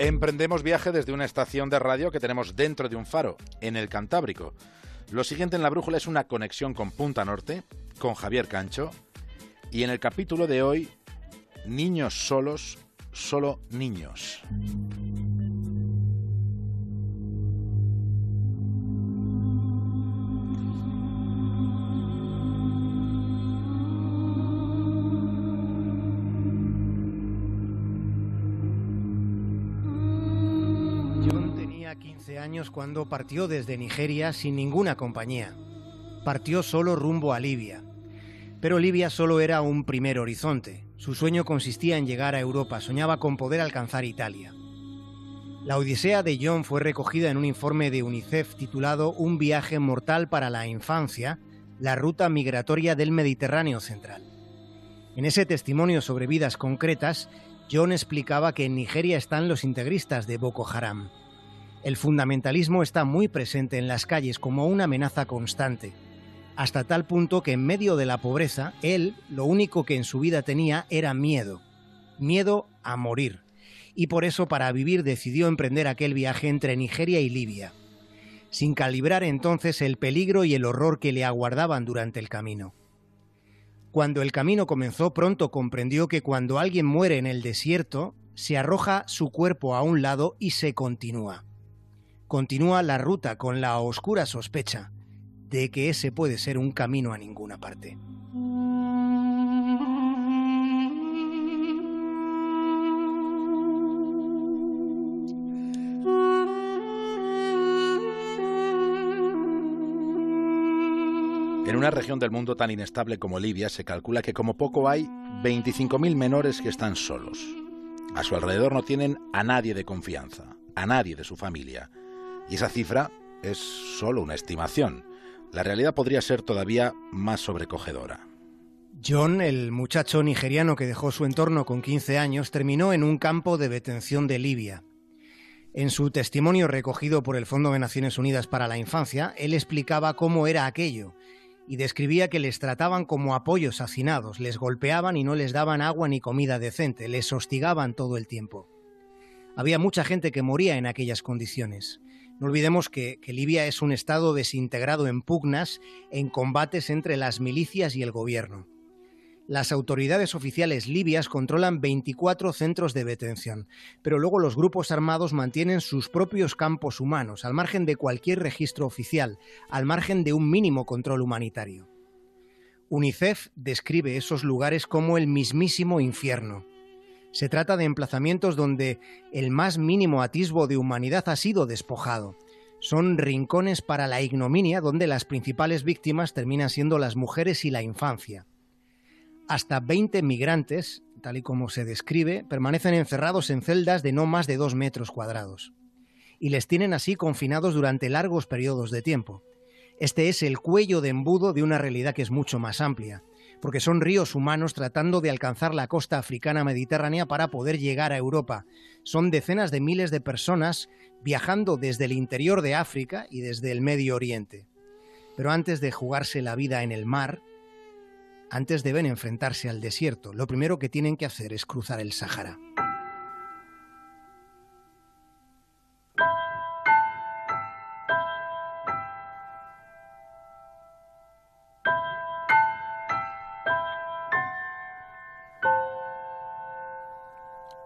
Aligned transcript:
Emprendemos 0.00 0.62
viaje 0.62 0.92
desde 0.92 1.12
una 1.12 1.26
estación 1.26 1.68
de 1.68 1.78
radio 1.78 2.10
que 2.10 2.20
tenemos 2.20 2.56
dentro 2.56 2.88
de 2.88 2.96
un 2.96 3.04
faro, 3.04 3.36
en 3.60 3.76
el 3.76 3.90
Cantábrico. 3.90 4.54
Lo 5.10 5.24
siguiente 5.24 5.56
en 5.56 5.62
la 5.62 5.68
brújula 5.68 5.98
es 5.98 6.06
una 6.06 6.24
conexión 6.24 6.72
con 6.72 6.90
Punta 6.90 7.22
Norte, 7.26 7.64
con 7.98 8.14
Javier 8.14 8.48
Cancho, 8.48 8.92
y 9.70 9.82
en 9.82 9.90
el 9.90 10.00
capítulo 10.00 10.46
de 10.46 10.62
hoy, 10.62 10.88
niños 11.66 12.14
solos, 12.14 12.78
solo 13.12 13.60
niños. 13.68 14.40
Años 32.38 32.70
cuando 32.70 33.08
partió 33.08 33.48
desde 33.48 33.78
Nigeria 33.78 34.32
sin 34.32 34.56
ninguna 34.56 34.96
compañía. 34.96 35.54
Partió 36.24 36.62
solo 36.62 36.96
rumbo 36.96 37.32
a 37.32 37.40
Libia. 37.40 37.82
Pero 38.60 38.78
Libia 38.78 39.10
solo 39.10 39.40
era 39.40 39.62
un 39.62 39.84
primer 39.84 40.18
horizonte. 40.18 40.86
Su 40.96 41.14
sueño 41.14 41.44
consistía 41.44 41.96
en 41.96 42.06
llegar 42.06 42.34
a 42.34 42.40
Europa, 42.40 42.80
soñaba 42.80 43.18
con 43.18 43.36
poder 43.36 43.60
alcanzar 43.60 44.04
Italia. 44.04 44.52
La 45.64 45.76
odisea 45.76 46.22
de 46.22 46.38
John 46.40 46.64
fue 46.64 46.80
recogida 46.80 47.30
en 47.30 47.36
un 47.36 47.44
informe 47.44 47.90
de 47.90 48.02
UNICEF 48.02 48.54
titulado 48.54 49.12
Un 49.12 49.38
viaje 49.38 49.78
mortal 49.78 50.28
para 50.28 50.50
la 50.50 50.66
infancia, 50.66 51.38
la 51.78 51.96
ruta 51.96 52.28
migratoria 52.28 52.94
del 52.94 53.12
Mediterráneo 53.12 53.80
central. 53.80 54.22
En 55.16 55.24
ese 55.24 55.46
testimonio 55.46 56.00
sobre 56.00 56.26
vidas 56.26 56.56
concretas, 56.56 57.28
John 57.70 57.92
explicaba 57.92 58.54
que 58.54 58.64
en 58.64 58.74
Nigeria 58.74 59.16
están 59.16 59.48
los 59.48 59.64
integristas 59.64 60.26
de 60.26 60.38
Boko 60.38 60.68
Haram. 60.68 61.10
El 61.82 61.96
fundamentalismo 61.96 62.82
está 62.82 63.06
muy 63.06 63.28
presente 63.28 63.78
en 63.78 63.88
las 63.88 64.04
calles 64.04 64.38
como 64.38 64.66
una 64.66 64.84
amenaza 64.84 65.24
constante, 65.24 65.94
hasta 66.54 66.84
tal 66.84 67.06
punto 67.06 67.42
que 67.42 67.52
en 67.52 67.64
medio 67.64 67.96
de 67.96 68.04
la 68.04 68.18
pobreza, 68.18 68.74
él 68.82 69.14
lo 69.30 69.46
único 69.46 69.84
que 69.84 69.96
en 69.96 70.04
su 70.04 70.20
vida 70.20 70.42
tenía 70.42 70.86
era 70.90 71.14
miedo, 71.14 71.62
miedo 72.18 72.68
a 72.82 72.98
morir, 72.98 73.40
y 73.94 74.08
por 74.08 74.26
eso 74.26 74.46
para 74.46 74.70
vivir 74.72 75.04
decidió 75.04 75.48
emprender 75.48 75.88
aquel 75.88 76.12
viaje 76.12 76.48
entre 76.48 76.76
Nigeria 76.76 77.20
y 77.20 77.30
Libia, 77.30 77.72
sin 78.50 78.74
calibrar 78.74 79.24
entonces 79.24 79.80
el 79.80 79.96
peligro 79.96 80.44
y 80.44 80.54
el 80.54 80.66
horror 80.66 80.98
que 80.98 81.12
le 81.12 81.24
aguardaban 81.24 81.86
durante 81.86 82.20
el 82.20 82.28
camino. 82.28 82.74
Cuando 83.90 84.20
el 84.20 84.32
camino 84.32 84.66
comenzó 84.66 85.14
pronto 85.14 85.50
comprendió 85.50 86.08
que 86.08 86.20
cuando 86.20 86.58
alguien 86.58 86.84
muere 86.84 87.16
en 87.16 87.26
el 87.26 87.40
desierto, 87.40 88.14
se 88.34 88.58
arroja 88.58 89.04
su 89.06 89.30
cuerpo 89.30 89.74
a 89.74 89.82
un 89.82 90.02
lado 90.02 90.36
y 90.38 90.50
se 90.50 90.74
continúa 90.74 91.46
continúa 92.30 92.84
la 92.84 92.96
ruta 92.96 93.36
con 93.38 93.60
la 93.60 93.80
oscura 93.80 94.24
sospecha 94.24 94.92
de 95.48 95.68
que 95.72 95.88
ese 95.88 96.12
puede 96.12 96.38
ser 96.38 96.58
un 96.58 96.70
camino 96.70 97.12
a 97.12 97.18
ninguna 97.18 97.58
parte. 97.58 97.98
En 111.66 111.76
una 111.76 111.90
región 111.90 112.20
del 112.20 112.30
mundo 112.30 112.56
tan 112.56 112.70
inestable 112.70 113.18
como 113.18 113.40
Libia 113.40 113.68
se 113.68 113.84
calcula 113.84 114.22
que 114.22 114.32
como 114.32 114.56
poco 114.56 114.88
hay 114.88 115.02
25.000 115.42 116.14
menores 116.14 116.60
que 116.60 116.68
están 116.68 116.94
solos. 116.94 117.44
A 118.14 118.22
su 118.22 118.36
alrededor 118.36 118.72
no 118.72 118.84
tienen 118.84 119.18
a 119.32 119.42
nadie 119.42 119.74
de 119.74 119.84
confianza, 119.84 120.56
a 120.76 120.86
nadie 120.86 121.16
de 121.16 121.24
su 121.24 121.34
familia, 121.34 121.90
y 122.50 122.56
esa 122.56 122.68
cifra 122.68 123.10
es 123.42 123.58
solo 123.58 124.22
una 124.22 124.34
estimación. 124.34 125.04
La 125.52 125.62
realidad 125.62 125.94
podría 125.94 126.20
ser 126.20 126.42
todavía 126.42 126.92
más 127.12 127.40
sobrecogedora. 127.40 128.26
John, 129.04 129.40
el 129.40 129.72
muchacho 129.72 130.22
nigeriano 130.22 130.76
que 130.76 130.86
dejó 130.86 131.10
su 131.10 131.24
entorno 131.24 131.64
con 131.64 131.80
15 131.80 132.18
años, 132.18 132.50
terminó 132.50 132.92
en 132.92 133.02
un 133.02 133.16
campo 133.16 133.56
de 133.56 133.68
detención 133.68 134.26
de 134.26 134.38
Libia. 134.38 134.84
En 135.72 135.90
su 135.90 136.10
testimonio 136.10 136.66
recogido 136.66 137.22
por 137.22 137.36
el 137.36 137.46
Fondo 137.46 137.72
de 137.72 137.78
Naciones 137.78 138.18
Unidas 138.18 138.46
para 138.46 138.68
la 138.68 138.76
Infancia, 138.76 139.32
él 139.38 139.54
explicaba 139.54 140.14
cómo 140.16 140.46
era 140.46 140.66
aquello 140.66 141.14
y 141.68 141.76
describía 141.76 142.28
que 142.28 142.40
les 142.40 142.58
trataban 142.58 143.04
como 143.04 143.36
apoyos 143.36 143.80
hacinados, 143.80 144.40
les 144.40 144.58
golpeaban 144.58 145.16
y 145.16 145.22
no 145.22 145.36
les 145.36 145.52
daban 145.52 145.80
agua 145.80 146.08
ni 146.08 146.20
comida 146.20 146.58
decente, 146.58 147.06
les 147.06 147.32
hostigaban 147.32 147.94
todo 147.94 148.16
el 148.16 148.26
tiempo. 148.26 148.68
Había 149.56 149.78
mucha 149.78 150.02
gente 150.02 150.32
que 150.32 150.42
moría 150.42 150.76
en 150.76 150.86
aquellas 150.86 151.22
condiciones. 151.22 152.00
No 152.40 152.46
olvidemos 152.46 152.88
que, 152.88 153.20
Libia 153.26 153.66
es 153.66 153.82
un 153.82 153.92
estado 153.92 154.32
desintegrado 154.32 155.06
en 155.06 155.20
pugnas, 155.20 155.82
en 156.10 156.30
combates 156.30 156.88
entre 156.88 157.18
las 157.18 157.38
milicias 157.38 157.94
y 157.94 158.02
el 158.02 158.12
gobierno. 158.12 158.66
Las 159.46 159.72
autoridades 159.72 160.34
oficiales 160.34 160.88
libias 160.88 161.28
controlan 161.28 161.82
24 161.82 162.54
centros 162.54 162.94
de 162.94 163.04
detención, 163.04 163.68
pero 164.00 164.18
luego 164.18 164.38
los 164.38 164.56
grupos 164.56 164.90
armados 164.90 165.34
mantienen 165.34 165.82
sus 165.82 166.08
propios 166.08 166.56
campos 166.56 167.00
humanos, 167.00 167.44
al 167.44 167.52
margen 167.52 167.84
de 167.84 167.96
cualquier 167.96 168.38
registro 168.38 168.86
oficial, 168.86 169.38
al 169.68 169.84
margen 169.84 170.24
de 170.24 170.32
un 170.32 170.48
mínimo 170.48 170.86
control 170.86 171.20
humanitario. 171.20 171.90
UNICEF 172.88 173.48
describe 173.54 174.16
esos 174.16 174.44
lugares 174.44 174.86
como 174.86 175.18
el 175.18 175.26
mismísimo 175.26 176.00
infierno. 176.00 176.64
Se 177.32 177.48
trata 177.48 177.76
de 177.76 177.84
emplazamientos 177.84 178.56
donde 178.56 178.98
el 179.32 179.50
más 179.50 179.78
mínimo 179.78 180.22
atisbo 180.22 180.66
de 180.66 180.76
humanidad 180.76 181.28
ha 181.28 181.36
sido 181.36 181.66
despojado. 181.66 182.36
Son 182.80 183.18
rincones 183.18 183.82
para 183.82 184.08
la 184.08 184.20
ignominia 184.20 184.80
donde 184.80 185.06
las 185.06 185.24
principales 185.24 185.84
víctimas 185.84 186.34
terminan 186.34 186.70
siendo 186.70 186.98
las 186.98 187.14
mujeres 187.14 187.64
y 187.64 187.70
la 187.70 187.82
infancia. 187.82 188.46
Hasta 189.48 189.80
20 189.80 190.22
migrantes, 190.22 191.02
tal 191.22 191.36
y 191.36 191.42
como 191.42 191.68
se 191.68 191.84
describe, 191.84 192.44
permanecen 192.48 192.94
encerrados 192.94 193.50
en 193.50 193.62
celdas 193.62 194.02
de 194.02 194.12
no 194.12 194.26
más 194.26 194.46
de 194.46 194.56
dos 194.56 194.74
metros 194.74 195.10
cuadrados. 195.10 195.72
Y 196.40 196.48
les 196.48 196.66
tienen 196.66 196.94
así 196.94 197.16
confinados 197.16 197.74
durante 197.74 198.08
largos 198.08 198.46
periodos 198.46 198.90
de 198.90 199.02
tiempo. 199.02 199.42
Este 200.00 200.28
es 200.28 200.42
el 200.42 200.58
cuello 200.58 201.00
de 201.00 201.10
embudo 201.10 201.52
de 201.52 201.62
una 201.62 201.78
realidad 201.78 202.14
que 202.14 202.22
es 202.22 202.30
mucho 202.30 202.58
más 202.58 202.80
amplia 202.80 203.22
porque 203.60 203.80
son 203.80 204.00
ríos 204.00 204.34
humanos 204.34 204.74
tratando 204.74 205.20
de 205.20 205.30
alcanzar 205.30 205.74
la 205.74 205.86
costa 205.86 206.18
africana 206.18 206.64
mediterránea 206.64 207.26
para 207.26 207.48
poder 207.48 207.78
llegar 207.78 208.12
a 208.12 208.16
Europa. 208.16 208.64
Son 209.02 209.30
decenas 209.30 209.70
de 209.70 209.80
miles 209.80 210.10
de 210.10 210.20
personas 210.20 210.88
viajando 211.22 211.76
desde 211.76 212.06
el 212.06 212.12
interior 212.12 212.62
de 212.62 212.74
África 212.74 213.26
y 213.30 213.40
desde 213.40 213.72
el 213.72 213.80
Medio 213.80 214.16
Oriente. 214.16 214.66
Pero 215.36 215.50
antes 215.50 215.80
de 215.80 215.92
jugarse 215.92 216.42
la 216.42 216.56
vida 216.56 216.82
en 216.82 216.92
el 216.92 217.06
mar, 217.06 217.42
antes 218.50 218.82
deben 218.82 219.06
enfrentarse 219.06 219.68
al 219.68 219.80
desierto. 219.80 220.32
Lo 220.32 220.46
primero 220.46 220.78
que 220.78 220.88
tienen 220.88 221.16
que 221.16 221.26
hacer 221.26 221.52
es 221.52 221.66
cruzar 221.66 222.00
el 222.00 222.12
Sáhara. 222.12 222.58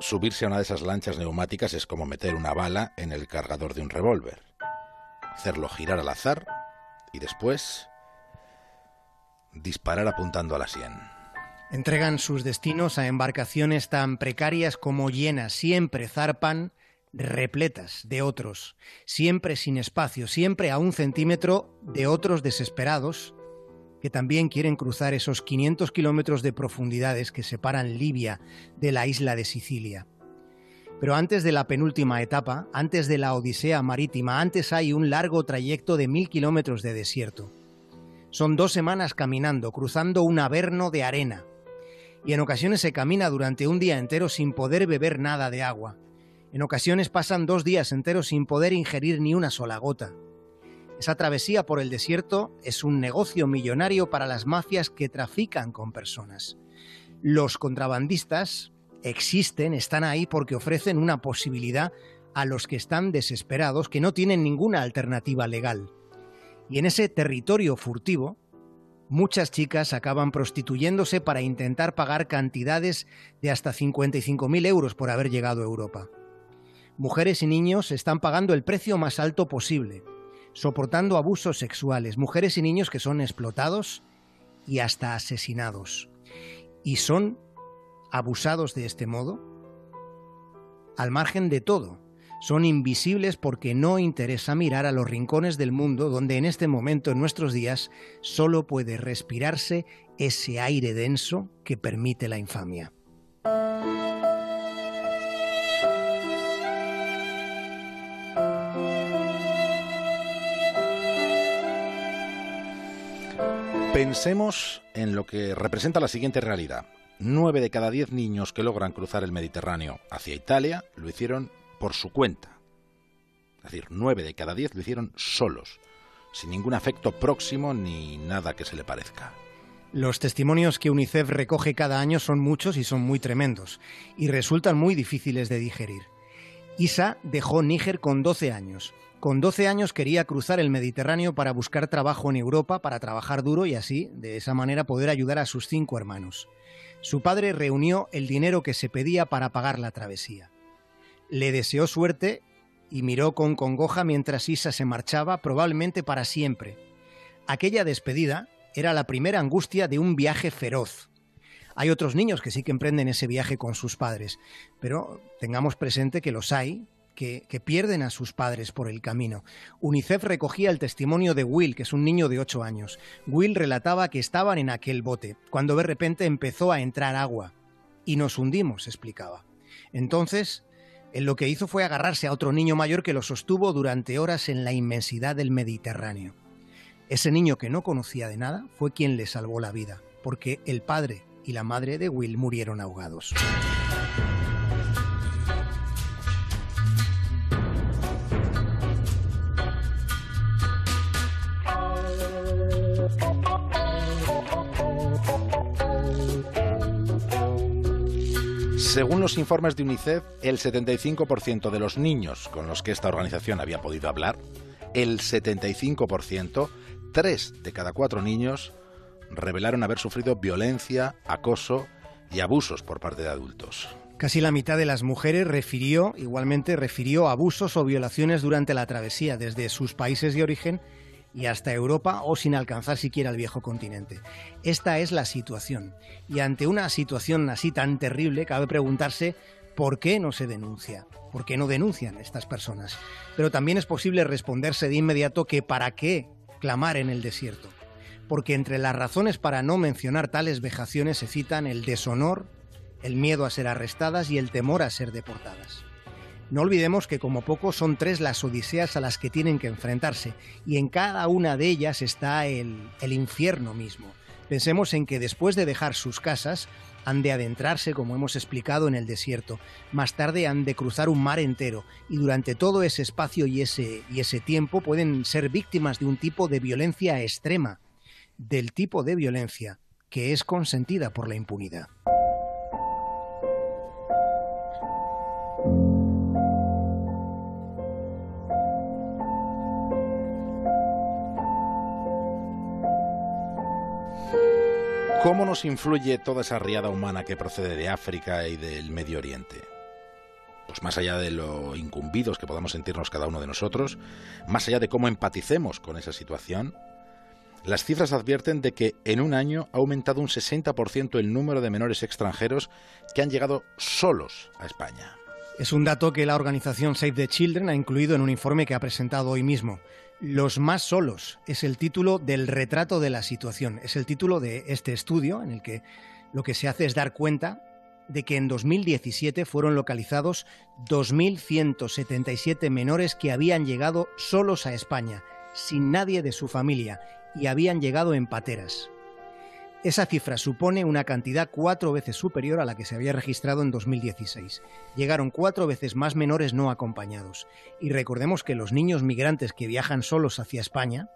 Subirse 0.04 0.44
a 0.44 0.48
una 0.48 0.59
de 0.59 0.65
esas 0.65 0.82
lanchas 0.82 1.16
neumáticas 1.16 1.72
es 1.72 1.87
como 1.87 2.04
meter 2.04 2.34
una 2.34 2.53
bala 2.53 2.92
en 2.98 3.10
el 3.10 3.26
cargador 3.26 3.72
de 3.72 3.81
un 3.81 3.88
revólver. 3.88 4.42
Hacerlo 5.22 5.66
girar 5.70 5.98
al 5.98 6.10
azar 6.10 6.47
y 7.15 7.20
después 7.20 7.88
disparar 9.54 10.06
apuntando 10.06 10.54
a 10.54 10.59
la 10.59 10.69
sien. 10.69 10.92
Entregan 11.70 12.19
sus 12.19 12.44
destinos 12.44 12.98
a 12.98 13.06
embarcaciones 13.06 13.88
tan 13.88 14.19
precarias 14.19 14.76
como 14.76 15.09
llenas, 15.09 15.54
siempre 15.54 16.06
zarpan 16.06 16.74
repletas 17.15 18.03
de 18.06 18.21
otros, 18.21 18.77
siempre 19.06 19.56
sin 19.56 19.78
espacio, 19.78 20.28
siempre 20.28 20.71
a 20.71 20.77
un 20.77 20.92
centímetro 20.92 21.80
de 21.80 22.09
otros 22.09 22.42
desesperados 22.42 23.34
que 24.04 24.10
también 24.10 24.51
quieren 24.51 24.77
cruzar 24.77 25.15
esos 25.15 25.41
500 25.41 25.91
kilómetros 25.91 26.42
de 26.42 26.53
profundidades 26.53 27.33
que 27.33 27.42
separan 27.42 27.97
Libia 27.97 28.39
de 28.77 28.92
la 28.92 29.06
isla 29.06 29.34
de 29.34 29.47
Sicilia. 29.47 30.06
Pero 31.01 31.15
antes 31.15 31.42
de 31.42 31.53
la 31.53 31.66
penúltima 31.66 32.21
etapa, 32.21 32.68
antes 32.74 33.09
de 33.09 33.16
la 33.16 33.33
Odisea 33.33 33.80
marítima, 33.80 34.42
antes 34.42 34.74
hay 34.74 34.92
un 34.92 35.09
largo 35.09 35.47
trayecto 35.47 35.97
de 35.97 36.06
mil 36.06 36.28
kilómetros 36.28 36.83
de 36.83 36.92
desierto. 36.92 37.51
Son 38.28 38.56
dos 38.56 38.72
semanas 38.72 39.15
caminando, 39.15 39.72
cruzando 39.72 40.22
un 40.22 40.39
averno 40.39 40.91
de 40.91 41.03
arena. 41.03 41.47
Y 42.27 42.34
en 42.34 42.41
ocasiones 42.41 42.83
se 42.83 42.92
camina 42.92 43.30
durante 43.30 43.66
un 43.68 43.78
día 43.78 43.97
entero 43.97 44.28
sin 44.28 44.53
poder 44.53 44.86
beber 44.86 45.18
nada 45.18 45.48
de 45.48 45.62
agua. 45.62 45.97
En 46.53 46.60
ocasiones 46.60 47.09
pasan 47.09 47.47
dos 47.47 47.65
días 47.65 47.91
enteros 47.91 48.27
sin 48.27 48.45
poder 48.45 48.74
ingerir 48.74 49.22
ni 49.22 49.34
una 49.34 49.48
sola 49.48 49.78
gota. 49.78 50.12
Esa 51.04 51.16
travesía 51.16 51.66
por 51.66 51.80
el 51.80 51.91
desierto 51.91 52.59
es 52.62 52.83
un 52.83 52.98
negocio 52.98 53.47
millonario 53.47 54.09
para 54.09 54.27
las 54.27 54.47
mafias 54.47 54.89
que 54.89 55.10
trafican 55.10 55.71
con 55.71 55.92
personas. 55.92 56.56
Los 57.21 57.59
contrabandistas 57.59 58.72
existen, 59.03 59.74
están 59.74 60.03
ahí 60.03 60.24
porque 60.24 60.54
ofrecen 60.54 60.97
una 60.97 61.21
posibilidad 61.21 61.92
a 62.34 62.47
los 62.47 62.66
que 62.66 62.77
están 62.77 63.12
desesperados, 63.12 63.91
que 63.91 64.01
no 64.01 64.15
tienen 64.15 64.42
ninguna 64.42 64.80
alternativa 64.80 65.47
legal. 65.47 65.91
Y 66.71 66.78
en 66.78 66.86
ese 66.86 67.10
territorio 67.10 67.77
furtivo, 67.77 68.39
muchas 69.10 69.51
chicas 69.51 69.92
acaban 69.92 70.33
prostituyéndose 70.33 71.21
para 71.21 71.42
intentar 71.42 71.95
pagar 71.95 72.28
cantidades 72.28 73.06
de 73.42 73.51
hasta 73.51 73.74
55.000 73.74 74.66
euros 74.66 74.95
por 74.95 75.10
haber 75.10 75.28
llegado 75.28 75.60
a 75.60 75.66
Europa. 75.66 76.09
Mujeres 76.97 77.42
y 77.42 77.47
niños 77.47 77.92
están 77.92 78.21
pagando 78.21 78.54
el 78.54 78.65
precio 78.65 78.97
más 78.97 79.21
alto 79.21 79.48
posible, 79.48 80.03
soportando 80.54 81.18
abusos 81.18 81.59
sexuales, 81.59 82.16
mujeres 82.16 82.56
y 82.56 82.62
niños 82.62 82.89
que 82.89 83.01
son 83.01 83.21
explotados 83.21 84.03
y 84.66 84.78
hasta 84.78 85.15
asesinados. 85.15 86.09
Y 86.83 86.97
son 86.97 87.39
abusados 88.10 88.74
de 88.74 88.86
este 88.86 89.06
modo 89.06 89.41
al 90.97 91.10
margen 91.10 91.48
de 91.48 91.60
todo. 91.60 91.98
Son 92.41 92.65
invisibles 92.65 93.36
porque 93.36 93.74
no 93.74 93.98
interesa 93.98 94.54
mirar 94.54 94.86
a 94.86 94.92
los 94.92 95.09
rincones 95.09 95.56
del 95.56 95.72
mundo 95.72 96.10
donde 96.10 96.36
en 96.36 96.45
este 96.45 96.68
momento, 96.68 97.10
en 97.10 97.18
nuestros 97.18 97.53
días, 97.53 97.91
solo 98.21 98.66
puede 98.66 98.97
respirarse 98.97 99.86
ese 100.18 100.60
aire 100.60 100.95
denso 100.95 101.48
que 101.65 101.77
permite 101.77 102.28
la 102.28 102.39
infamia. 102.39 102.92
Pensemos 113.94 114.82
en 114.92 115.14
lo 115.14 115.24
que 115.24 115.54
representa 115.54 116.00
la 116.00 116.08
siguiente 116.08 116.41
realidad. 116.41 116.86
Nueve 117.20 117.60
de 117.60 117.70
cada 117.70 117.92
diez 117.92 118.10
niños 118.10 118.52
que 118.52 118.64
logran 118.64 118.91
cruzar 118.91 119.22
el 119.22 119.30
Mediterráneo 119.30 120.00
hacia 120.10 120.34
Italia 120.34 120.82
lo 120.96 121.08
hicieron 121.08 121.52
por 121.78 121.94
su 121.94 122.10
cuenta. 122.10 122.58
Es 123.58 123.70
decir, 123.70 123.86
nueve 123.91 124.24
de 124.24 124.34
cada 124.34 124.56
diez 124.56 124.74
lo 124.74 124.80
hicieron 124.80 125.12
solos, 125.14 125.78
sin 126.32 126.50
ningún 126.50 126.74
afecto 126.74 127.12
próximo 127.12 127.72
ni 127.72 128.18
nada 128.18 128.56
que 128.56 128.64
se 128.64 128.74
le 128.74 128.82
parezca. 128.82 129.32
Los 129.92 130.18
testimonios 130.18 130.80
que 130.80 130.91
UNICEF 130.91 131.28
recoge 131.28 131.76
cada 131.76 132.00
año 132.00 132.18
son 132.18 132.41
muchos 132.41 132.76
y 132.76 132.82
son 132.82 133.00
muy 133.00 133.20
tremendos, 133.20 133.78
y 134.16 134.26
resultan 134.26 134.76
muy 134.76 134.96
difíciles 134.96 135.48
de 135.48 135.60
digerir. 135.60 136.02
Isa 136.78 137.18
dejó 137.22 137.62
Níger 137.62 138.00
con 138.00 138.24
12 138.24 138.50
años. 138.50 138.92
Con 139.21 139.41
12 139.41 139.69
años 139.69 139.93
quería 139.93 140.25
cruzar 140.25 140.61
el 140.61 140.71
Mediterráneo 140.71 141.34
para 141.34 141.53
buscar 141.53 141.89
trabajo 141.89 142.31
en 142.31 142.37
Europa, 142.37 142.83
para 142.83 143.01
trabajar 143.01 143.43
duro 143.43 143.65
y 143.65 143.75
así, 143.75 144.11
de 144.15 144.37
esa 144.37 144.53
manera, 144.53 144.84
poder 144.84 145.09
ayudar 145.09 145.39
a 145.39 145.47
sus 145.47 145.66
cinco 145.66 145.97
hermanos. 145.97 146.49
Su 147.01 147.21
padre 147.21 147.53
reunió 147.53 148.09
el 148.13 148.27
dinero 148.27 148.63
que 148.63 148.75
se 148.75 148.89
pedía 148.89 149.27
para 149.27 149.51
pagar 149.51 149.78
la 149.78 149.91
travesía. 149.91 150.51
Le 151.31 151.53
deseó 151.53 151.87
suerte 151.87 152.43
y 152.91 153.03
miró 153.03 153.34
con 153.34 153.57
congoja 153.57 154.05
mientras 154.05 154.49
Isa 154.49 154.72
se 154.72 154.84
marchaba, 154.84 155.39
probablemente 155.39 156.03
para 156.03 156.25
siempre. 156.25 156.77
Aquella 157.47 157.84
despedida 157.84 158.49
era 158.75 158.93
la 158.93 159.05
primera 159.05 159.41
angustia 159.41 159.89
de 159.89 159.99
un 159.99 160.16
viaje 160.16 160.51
feroz. 160.51 161.11
Hay 161.77 161.91
otros 161.91 162.15
niños 162.15 162.41
que 162.41 162.51
sí 162.51 162.63
que 162.63 162.71
emprenden 162.71 163.09
ese 163.09 163.27
viaje 163.27 163.59
con 163.59 163.75
sus 163.75 163.97
padres, 163.97 164.39
pero 164.81 165.21
tengamos 165.41 165.77
presente 165.77 166.21
que 166.21 166.33
los 166.33 166.53
hay, 166.53 166.87
que, 167.15 167.61
pierden 167.65 168.03
a 168.03 168.11
sus 168.11 168.33
padres 168.33 168.72
por 168.72 168.89
el 168.89 169.01
camino. 169.01 169.45
UNICEF 169.81 170.25
recogía 170.25 170.71
el 170.71 170.78
testimonio 170.78 171.34
de 171.34 171.45
Will, 171.45 171.75
que 171.75 171.84
es 171.84 171.93
un 171.93 172.05
niño 172.05 172.28
de 172.28 172.39
8 172.39 172.63
años. 172.63 172.99
Will 173.27 173.55
relataba 173.55 174.09
que 174.09 174.19
estaban 174.19 174.59
en 174.59 174.71
aquel 174.71 175.03
bote, 175.03 175.37
cuando 175.51 175.77
de 175.77 175.84
repente 175.84 176.25
empezó 176.27 176.72
a 176.72 176.81
entrar 176.81 177.16
agua. 177.16 177.53
Y 178.05 178.16
nos 178.16 178.39
hundimos, 178.39 178.87
explicaba. 178.87 179.45
Entonces, 179.93 180.65
él 181.13 181.25
lo 181.25 181.37
que 181.37 181.49
hizo 181.49 181.69
fue 181.69 181.84
agarrarse 181.84 182.27
a 182.27 182.33
otro 182.33 182.53
niño 182.53 182.77
mayor 182.77 183.03
que 183.03 183.13
lo 183.13 183.22
sostuvo 183.22 183.72
durante 183.72 184.19
horas 184.19 184.49
en 184.49 184.65
la 184.65 184.72
inmensidad 184.72 185.37
del 185.37 185.51
Mediterráneo. 185.51 186.34
Ese 187.09 187.31
niño 187.31 187.57
que 187.57 187.71
no 187.71 187.83
conocía 187.83 188.28
de 188.28 188.37
nada 188.37 188.66
fue 188.75 188.93
quien 188.93 189.16
le 189.16 189.27
salvó 189.27 189.61
la 189.61 189.72
vida, 189.72 190.03
porque 190.22 190.61
el 190.66 190.83
padre 190.83 191.25
y 191.45 191.53
la 191.53 191.63
madre 191.63 191.99
de 191.99 192.09
Will 192.09 192.37
murieron 192.37 192.81
ahogados. 192.81 193.34
Según 208.76 209.21
los 209.21 209.38
informes 209.38 209.76
de 209.76 209.84
UNICEF, 209.84 210.24
el 210.42 210.59
75% 210.59 211.71
de 211.71 211.78
los 211.78 211.97
niños 211.97 212.48
con 212.48 212.66
los 212.66 212.82
que 212.82 212.91
esta 212.91 213.09
organización 213.09 213.60
había 213.60 213.80
podido 213.80 214.09
hablar, 214.09 214.36
el 214.94 215.21
75%, 215.21 216.68
tres 217.12 217.54
de 217.62 217.72
cada 217.72 217.92
cuatro 217.92 218.21
niños, 218.21 218.72
revelaron 219.30 219.84
haber 219.84 219.98
sufrido 219.98 220.36
violencia, 220.36 221.15
acoso 221.24 221.86
y 222.32 222.41
abusos 222.41 222.82
por 222.82 222.98
parte 222.98 223.22
de 223.22 223.28
adultos. 223.28 223.88
Casi 224.18 224.41
la 224.41 224.50
mitad 224.50 224.77
de 224.77 224.86
las 224.86 225.03
mujeres 225.03 225.47
refirió, 225.47 226.12
igualmente 226.16 226.74
refirió 226.77 227.28
abusos 227.28 227.77
o 227.77 227.84
violaciones 227.84 228.42
durante 228.42 228.74
la 228.74 228.86
travesía 228.86 229.36
desde 229.36 229.68
sus 229.68 229.94
países 229.94 230.34
de 230.34 230.42
origen 230.42 230.80
y 231.34 231.47
hasta 231.47 231.72
Europa 231.72 232.22
o 232.22 232.36
sin 232.36 232.54
alcanzar 232.54 232.97
siquiera 232.97 233.31
el 233.31 233.36
viejo 233.36 233.60
continente. 233.60 234.21
Esta 234.63 235.01
es 235.01 235.10
la 235.10 235.25
situación. 235.25 235.95
Y 236.28 236.39
ante 236.39 236.66
una 236.66 236.89
situación 236.89 237.51
así 237.51 237.72
tan 237.72 237.98
terrible, 237.98 238.47
cabe 238.47 238.66
preguntarse 238.69 239.34
por 239.75 239.98
qué 239.98 240.21
no 240.21 240.31
se 240.31 240.47
denuncia, 240.47 241.07
por 241.33 241.45
qué 241.45 241.57
no 241.57 241.66
denuncian 241.66 242.19
estas 242.19 242.47
personas. 242.47 242.97
Pero 243.36 243.51
también 243.51 243.78
es 243.78 243.86
posible 243.86 244.22
responderse 244.22 244.89
de 244.89 244.95
inmediato 244.95 245.47
que 245.47 245.63
para 245.63 245.91
qué 245.91 246.28
clamar 246.60 246.97
en 246.97 247.10
el 247.10 247.21
desierto. 247.21 247.69
Porque 248.28 248.54
entre 248.54 248.78
las 248.78 248.95
razones 248.95 249.37
para 249.37 249.63
no 249.63 249.77
mencionar 249.77 250.28
tales 250.28 250.60
vejaciones 250.60 251.19
se 251.19 251.27
citan 251.27 251.66
el 251.66 251.84
deshonor, 251.84 252.47
el 253.03 253.16
miedo 253.16 253.45
a 253.45 253.51
ser 253.51 253.66
arrestadas 253.66 254.30
y 254.30 254.39
el 254.39 254.51
temor 254.51 254.83
a 254.83 254.89
ser 254.89 255.13
deportadas. 255.13 255.84
No 256.50 256.61
olvidemos 256.61 257.06
que 257.06 257.18
como 257.18 257.42
poco 257.42 257.73
son 257.73 257.96
tres 257.96 258.20
las 258.20 258.44
odiseas 258.44 258.96
a 258.96 259.00
las 259.00 259.18
que 259.18 259.30
tienen 259.30 259.58
que 259.58 259.66
enfrentarse, 259.66 260.35
y 260.66 260.76
en 260.76 260.88
cada 260.88 261.26
una 261.28 261.56
de 261.56 261.66
ellas 261.68 262.02
está 262.02 262.46
el, 262.46 262.90
infierno 263.00 263.75
mismo. 263.75 264.12
Pensemos 264.49 264.92
en 264.92 265.06
que 265.06 265.18
después 265.18 265.56
de 265.56 265.64
dejar 265.64 265.94
sus 265.94 266.20
casas, 266.20 266.68
han 267.06 267.23
de 267.23 267.32
adentrarse, 267.32 267.92
como 267.92 268.14
hemos 268.14 268.37
explicado, 268.37 268.88
en 268.88 268.94
el 268.94 269.06
desierto. 269.06 269.58
Más 269.92 270.14
tarde 270.14 270.46
han 270.46 270.64
de 270.64 270.75
cruzar 270.75 271.08
un 271.08 271.23
mar 271.23 271.38
entero 271.38 271.84
y 272.08 272.16
durante 272.16 272.54
todo 272.54 272.82
ese 272.82 273.02
espacio 273.02 273.46
y 273.46 273.60
ese, 273.62 274.02
y 274.10 274.20
ese 274.20 274.40
tiempo 274.40 274.80
pueden 274.80 275.24
ser 275.24 275.48
víctimas 275.48 275.98
de 275.98 276.06
un 276.06 276.16
tipo 276.16 276.48
de 276.48 276.60
violencia 276.60 277.20
extrema, 277.22 277.80
del 278.38 278.72
tipo 278.72 279.02
de 279.02 279.16
violencia 279.16 279.78
que 280.08 280.32
es 280.32 280.44
consentida 280.44 281.10
por 281.10 281.28
la 281.28 281.34
impunidad. 281.34 281.88
¿Cómo 295.25 295.47
nos 295.47 295.64
influye 295.64 296.19
toda 296.19 296.43
esa 296.43 296.59
riada 296.59 296.90
humana 296.90 297.25
que 297.25 297.35
procede 297.35 297.76
de 297.76 297.88
África 297.88 298.47
y 298.47 298.59
del 298.59 298.90
Medio 298.90 299.16
Oriente? 299.16 299.57
Pues 300.66 300.83
más 300.83 300.99
allá 300.99 301.16
de 301.16 301.31
lo 301.31 301.75
incumbidos 301.76 302.37
que 302.37 302.47
podamos 302.47 302.73
sentirnos 302.73 303.09
cada 303.09 303.26
uno 303.26 303.40
de 303.40 303.47
nosotros, 303.47 303.97
más 304.47 304.69
allá 304.69 304.81
de 304.81 304.90
cómo 304.90 305.09
empaticemos 305.09 305.81
con 305.81 305.97
esa 305.97 306.12
situación, 306.12 306.75
las 307.64 307.85
cifras 307.85 308.12
advierten 308.12 308.61
de 308.61 308.73
que 308.73 308.97
en 309.07 309.23
un 309.23 309.33
año 309.33 309.71
ha 309.73 309.78
aumentado 309.78 310.21
un 310.21 310.28
60% 310.28 311.19
el 311.19 311.33
número 311.33 311.62
de 311.62 311.71
menores 311.71 312.02
extranjeros 312.02 312.69
que 313.14 313.23
han 313.23 313.31
llegado 313.31 313.64
solos 313.78 314.50
a 314.59 314.66
España. 314.66 315.16
Es 315.59 315.73
un 315.73 315.85
dato 315.85 316.12
que 316.12 316.26
la 316.26 316.35
organización 316.35 316.97
Save 316.97 317.12
the 317.12 317.28
Children 317.28 317.71
ha 317.71 317.75
incluido 317.75 318.14
en 318.14 318.21
un 318.21 318.28
informe 318.28 318.66
que 318.66 318.75
ha 318.75 318.81
presentado 318.81 319.31
hoy 319.31 319.43
mismo. 319.43 319.81
Los 320.21 320.59
más 320.59 320.83
solos 320.83 321.38
es 321.47 321.64
el 321.64 321.76
título 321.76 322.18
del 322.18 322.47
retrato 322.47 323.00
de 323.00 323.11
la 323.11 323.23
situación, 323.23 323.80
es 323.83 323.97
el 323.97 324.06
título 324.06 324.40
de 324.40 324.64
este 324.68 324.92
estudio 324.92 325.42
en 325.42 325.50
el 325.50 325.62
que 325.62 325.83
lo 326.33 326.42
que 326.42 326.54
se 326.54 326.68
hace 326.68 326.85
es 326.85 326.94
dar 326.94 327.12
cuenta 327.12 327.62
de 328.09 328.23
que 328.23 328.37
en 328.37 328.49
2017 328.49 329.44
fueron 329.44 329.75
localizados 329.75 330.47
2.177 330.88 332.71
menores 332.71 333.14
que 333.14 333.33
habían 333.33 333.66
llegado 333.66 334.09
solos 334.16 334.66
a 334.66 334.75
España, 334.75 335.23
sin 335.52 335.90
nadie 335.90 336.23
de 336.23 336.33
su 336.33 336.49
familia, 336.49 337.00
y 337.35 337.47
habían 337.47 337.80
llegado 337.80 338.14
en 338.14 338.26
pateras. 338.26 338.90
Esa 339.84 340.06
cifra 340.06 340.38
supone 340.38 340.86
una 340.86 341.04
cantidad 341.04 341.50
cuatro 341.50 341.92
veces 341.92 342.16
superior 342.16 342.58
a 342.58 342.64
la 342.64 342.74
que 342.74 342.86
se 342.86 342.94
había 342.94 343.12
registrado 343.12 343.60
en 343.60 343.70
2016. 343.70 344.62
Llegaron 344.96 345.30
cuatro 345.30 345.66
veces 345.66 345.94
más 345.94 346.16
menores 346.16 346.54
no 346.54 346.70
acompañados. 346.70 347.46
Y 347.82 347.90
recordemos 347.90 348.44
que 348.44 348.54
los 348.54 348.72
niños 348.72 349.02
migrantes 349.02 349.52
que 349.52 349.66
viajan 349.66 350.02
solos 350.02 350.38
hacia 350.38 350.62
España 350.62 351.10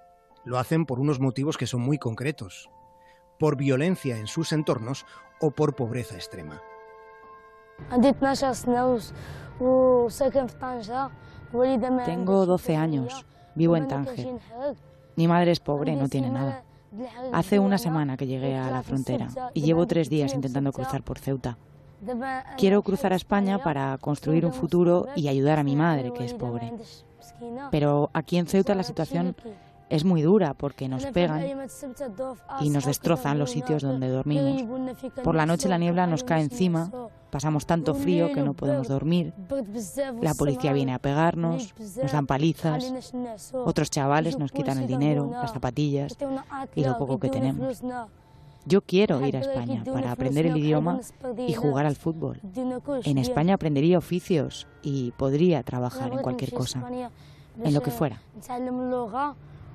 lo 0.45 0.59
hacen 0.59 0.85
por 0.85 1.01
unos 1.01 1.19
motivos 1.19 1.57
que 1.57 1.67
son 1.67 1.81
muy 1.81 1.97
concretos. 1.97 2.69
Por 3.39 3.57
violencia 3.57 4.19
en 4.19 4.27
sus 4.27 4.53
entornos 4.53 5.07
o 5.41 5.51
por 5.51 5.75
pobreza 5.75 6.17
extrema. 6.17 6.61
Tengo 12.05 12.45
12 12.45 12.77
años, 12.77 13.25
vivo 13.55 13.79
en 13.79 13.89
Tánger. 13.89 14.29
Mi 15.17 15.27
madre 15.27 15.53
es 15.53 15.61
pobre, 15.61 15.97
no 15.97 16.07
tiene 16.11 16.29
nada. 16.29 16.65
Hace 17.33 17.59
una 17.59 17.79
semana 17.79 18.17
que 18.17 18.27
llegué 18.27 18.57
a 18.57 18.71
la 18.71 18.83
frontera 18.83 19.29
y 19.55 19.63
llevo 19.63 19.87
tres 19.87 20.09
días 20.09 20.35
intentando 20.35 20.73
cruzar 20.73 21.03
por 21.03 21.19
Ceuta. 21.19 21.59
Quiero 22.57 22.83
cruzar 22.83 23.13
a 23.13 23.17
España 23.17 23.59
para 23.59 23.99
construir 23.99 24.47
un 24.47 24.53
futuro 24.53 25.09
y 25.17 25.29
ayudar 25.29 25.59
a 25.59 25.65
mi 25.65 25.77
madre, 25.77 26.13
que 26.13 26.25
es 26.25 26.35
pobre. 26.35 26.73
Pero 27.71 28.11
aquí 28.13 28.39
en 28.39 28.47
Ceuta 28.47 28.75
la 28.75 28.85
situación 28.85 29.37
es 29.91 30.05
muy 30.05 30.23
dura 30.23 30.55
porque 30.55 30.89
nos 30.89 31.07
pegan 31.07 31.45
y 32.61 32.71
nos 32.71 32.85
destrozan 32.85 33.39
los 33.39 33.51
sitios 33.51 33.83
donde 33.83 34.09
dormimos. 34.09 34.65
Por 35.23 35.35
la 35.35 35.47
noche 35.47 35.69
la 35.69 35.79
niebla 35.79 36.07
nos 36.07 36.25
cae 36.25 36.43
encima, 36.43 36.91
pasamos 37.31 37.67
tanto 37.67 37.95
frío 37.95 38.33
que 38.33 38.43
no 38.43 38.55
podemos 38.55 38.89
dormir, 38.89 39.33
la 40.21 40.35
policía 40.35 40.73
viene 40.73 40.95
a 40.95 40.99
pegarnos, 40.99 41.75
nos 42.03 42.13
dan 42.13 42.27
palizas, 42.27 42.93
otros 43.53 43.91
chavales 43.91 44.39
nos 44.39 44.53
quitan 44.53 44.79
el 44.79 44.87
dinero, 44.87 45.31
las 45.33 45.53
zapatillas 45.53 46.17
y 46.75 46.85
lo 46.85 46.99
poco 46.99 47.19
que 47.19 47.29
tenemos. 47.29 47.83
Yo 48.67 48.83
quiero 48.83 49.27
ir 49.27 49.35
a 49.35 49.41
España 49.41 49.83
para 49.91 50.13
aprender 50.13 50.45
el 50.45 50.57
idioma 50.57 51.01
y 51.47 51.55
jugar 51.55 51.87
al 51.87 51.97
fútbol. 51.97 52.41
En 53.05 53.17
España 53.17 53.55
aprendería 53.55 53.97
oficios 53.97 54.67
y 54.83 55.13
podría 55.13 55.63
trabajar 55.63 56.13
en 56.13 56.19
cualquier 56.19 56.53
cosa, 56.53 56.85
en 57.65 57.75
lo 57.75 57.81
que 57.81 57.91
fuera. 57.91 58.21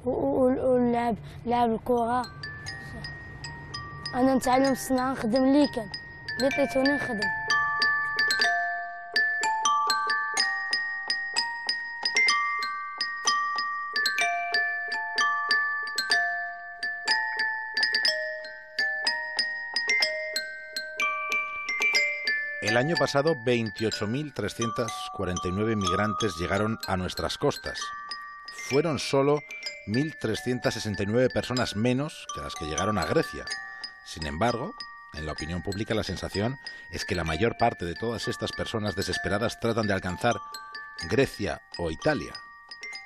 ولعب 0.04 1.16
لعب 1.46 1.72
الكرة 1.72 2.22
أنا 4.14 4.34
نتعلم 4.34 4.72
الصناعة 4.72 5.12
نخدم 5.12 5.52
ليكن 5.52 5.86
اللي 6.38 6.54
عطيتوني 6.54 6.88
نخدم 6.88 7.38
El 22.68 22.76
año 22.76 22.96
pasado, 22.96 23.34
28.349 23.34 25.76
migrantes 25.76 26.36
llegaron 26.36 26.78
a 26.86 26.98
nuestras 26.98 27.38
costas. 27.38 27.80
Fueron 28.68 28.98
solo 28.98 29.40
1.369 29.87 31.31
personas 31.31 31.75
menos 31.75 32.25
que 32.33 32.41
las 32.41 32.55
que 32.55 32.65
llegaron 32.65 32.97
a 32.97 33.05
Grecia. 33.05 33.45
Sin 34.05 34.25
embargo, 34.25 34.73
en 35.13 35.25
la 35.25 35.33
opinión 35.33 35.61
pública 35.61 35.93
la 35.93 36.03
sensación 36.03 36.57
es 36.91 37.05
que 37.05 37.15
la 37.15 37.23
mayor 37.23 37.57
parte 37.57 37.85
de 37.85 37.93
todas 37.93 38.27
estas 38.27 38.51
personas 38.51 38.95
desesperadas 38.95 39.59
tratan 39.59 39.87
de 39.87 39.93
alcanzar 39.93 40.35
Grecia 41.09 41.61
o 41.77 41.91
Italia. 41.91 42.33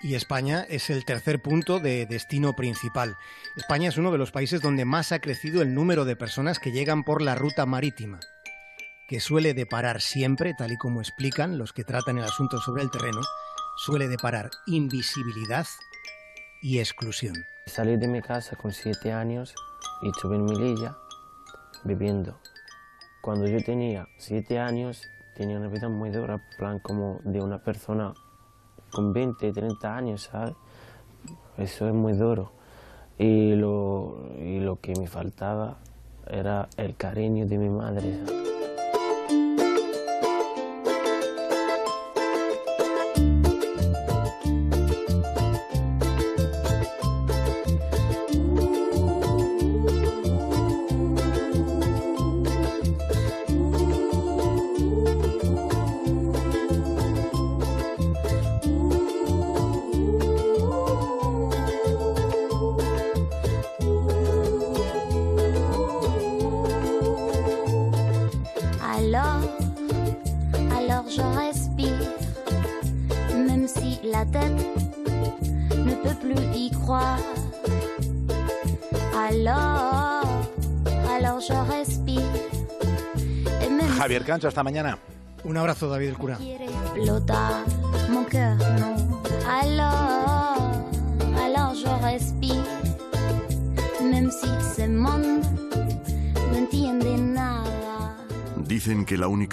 Y 0.02 0.14
España 0.14 0.66
es 0.70 0.92
el 0.92 1.06
tercer 1.06 1.42
punto 1.42 1.80
de 1.80 2.06
destino 2.06 2.56
principal. 2.56 3.18
España 3.56 3.90
es 3.90 3.98
uno 3.98 4.12
de 4.12 4.20
los 4.20 4.32
países 4.32 4.62
donde 4.62 4.86
más 4.86 5.12
ha 5.12 5.20
crecido 5.20 5.64
el 5.64 5.74
número 5.74 6.06
de 6.06 6.16
personas 6.16 6.60
que 6.60 6.72
llegan 6.72 7.04
por 7.04 7.22
la 7.24 7.34
ruta 7.34 7.66
marítima, 7.66 8.20
que 9.08 9.20
suele 9.20 9.56
deparar 9.56 10.02
siempre, 10.02 10.54
tal 10.54 10.72
y 10.72 10.78
como 10.78 11.02
explican 11.02 11.58
los 11.58 11.74
que 11.74 11.84
tratan 11.84 12.20
el 12.20 12.26
asunto 12.26 12.62
sobre 12.62 12.84
el 12.84 12.92
terreno, 12.92 13.22
suele 13.78 14.08
deparar 14.08 14.52
invisibilidad 14.68 15.66
y 16.62 16.80
exclusión. 16.80 17.36
Salí 17.66 17.98
de 17.98 18.08
mi 18.08 18.22
casa 18.22 18.56
con 18.56 18.72
siete 18.72 19.12
años 19.12 19.54
y 20.02 20.10
estuve 20.10 20.36
en 20.36 20.46
Mililla 20.46 20.98
viviendo. 21.84 22.38
Cuando 23.22 23.48
yo 23.48 23.64
tenía 23.64 24.08
siete 24.18 24.60
años 24.60 25.02
tenía 25.36 25.58
una 25.58 25.68
vida 25.68 25.88
muy 25.88 26.10
dura, 26.10 26.42
plan 26.58 26.80
como 26.80 27.20
de 27.24 27.42
una 27.42 27.60
persona 27.60 28.14
con 28.92 29.14
20, 29.14 29.54
30 29.54 29.96
años, 29.96 30.30
¿sabes? 30.32 30.56
Eso 31.58 31.88
es 31.88 31.94
muy 31.94 32.14
duro. 32.14 32.52
Y 33.20 33.54
lo, 33.56 34.32
y 34.40 34.60
lo 34.60 34.80
que 34.80 34.94
me 34.96 35.08
faltaba 35.08 35.78
era 36.28 36.70
el 36.78 36.96
cariño 36.96 37.46
de 37.46 37.58
mi 37.58 37.70
madre. 37.70 38.47
Javier 83.98 84.24
Cancho, 84.24 84.48
hasta 84.48 84.64
mañana. 84.64 84.98
Un 85.44 85.58
abrazo, 85.58 85.90
David 85.90 86.10
el 86.10 86.18
cura. 86.18 86.38
Dicen 98.68 99.06
que 99.06 99.18
la 99.18 99.28
única 99.28 99.46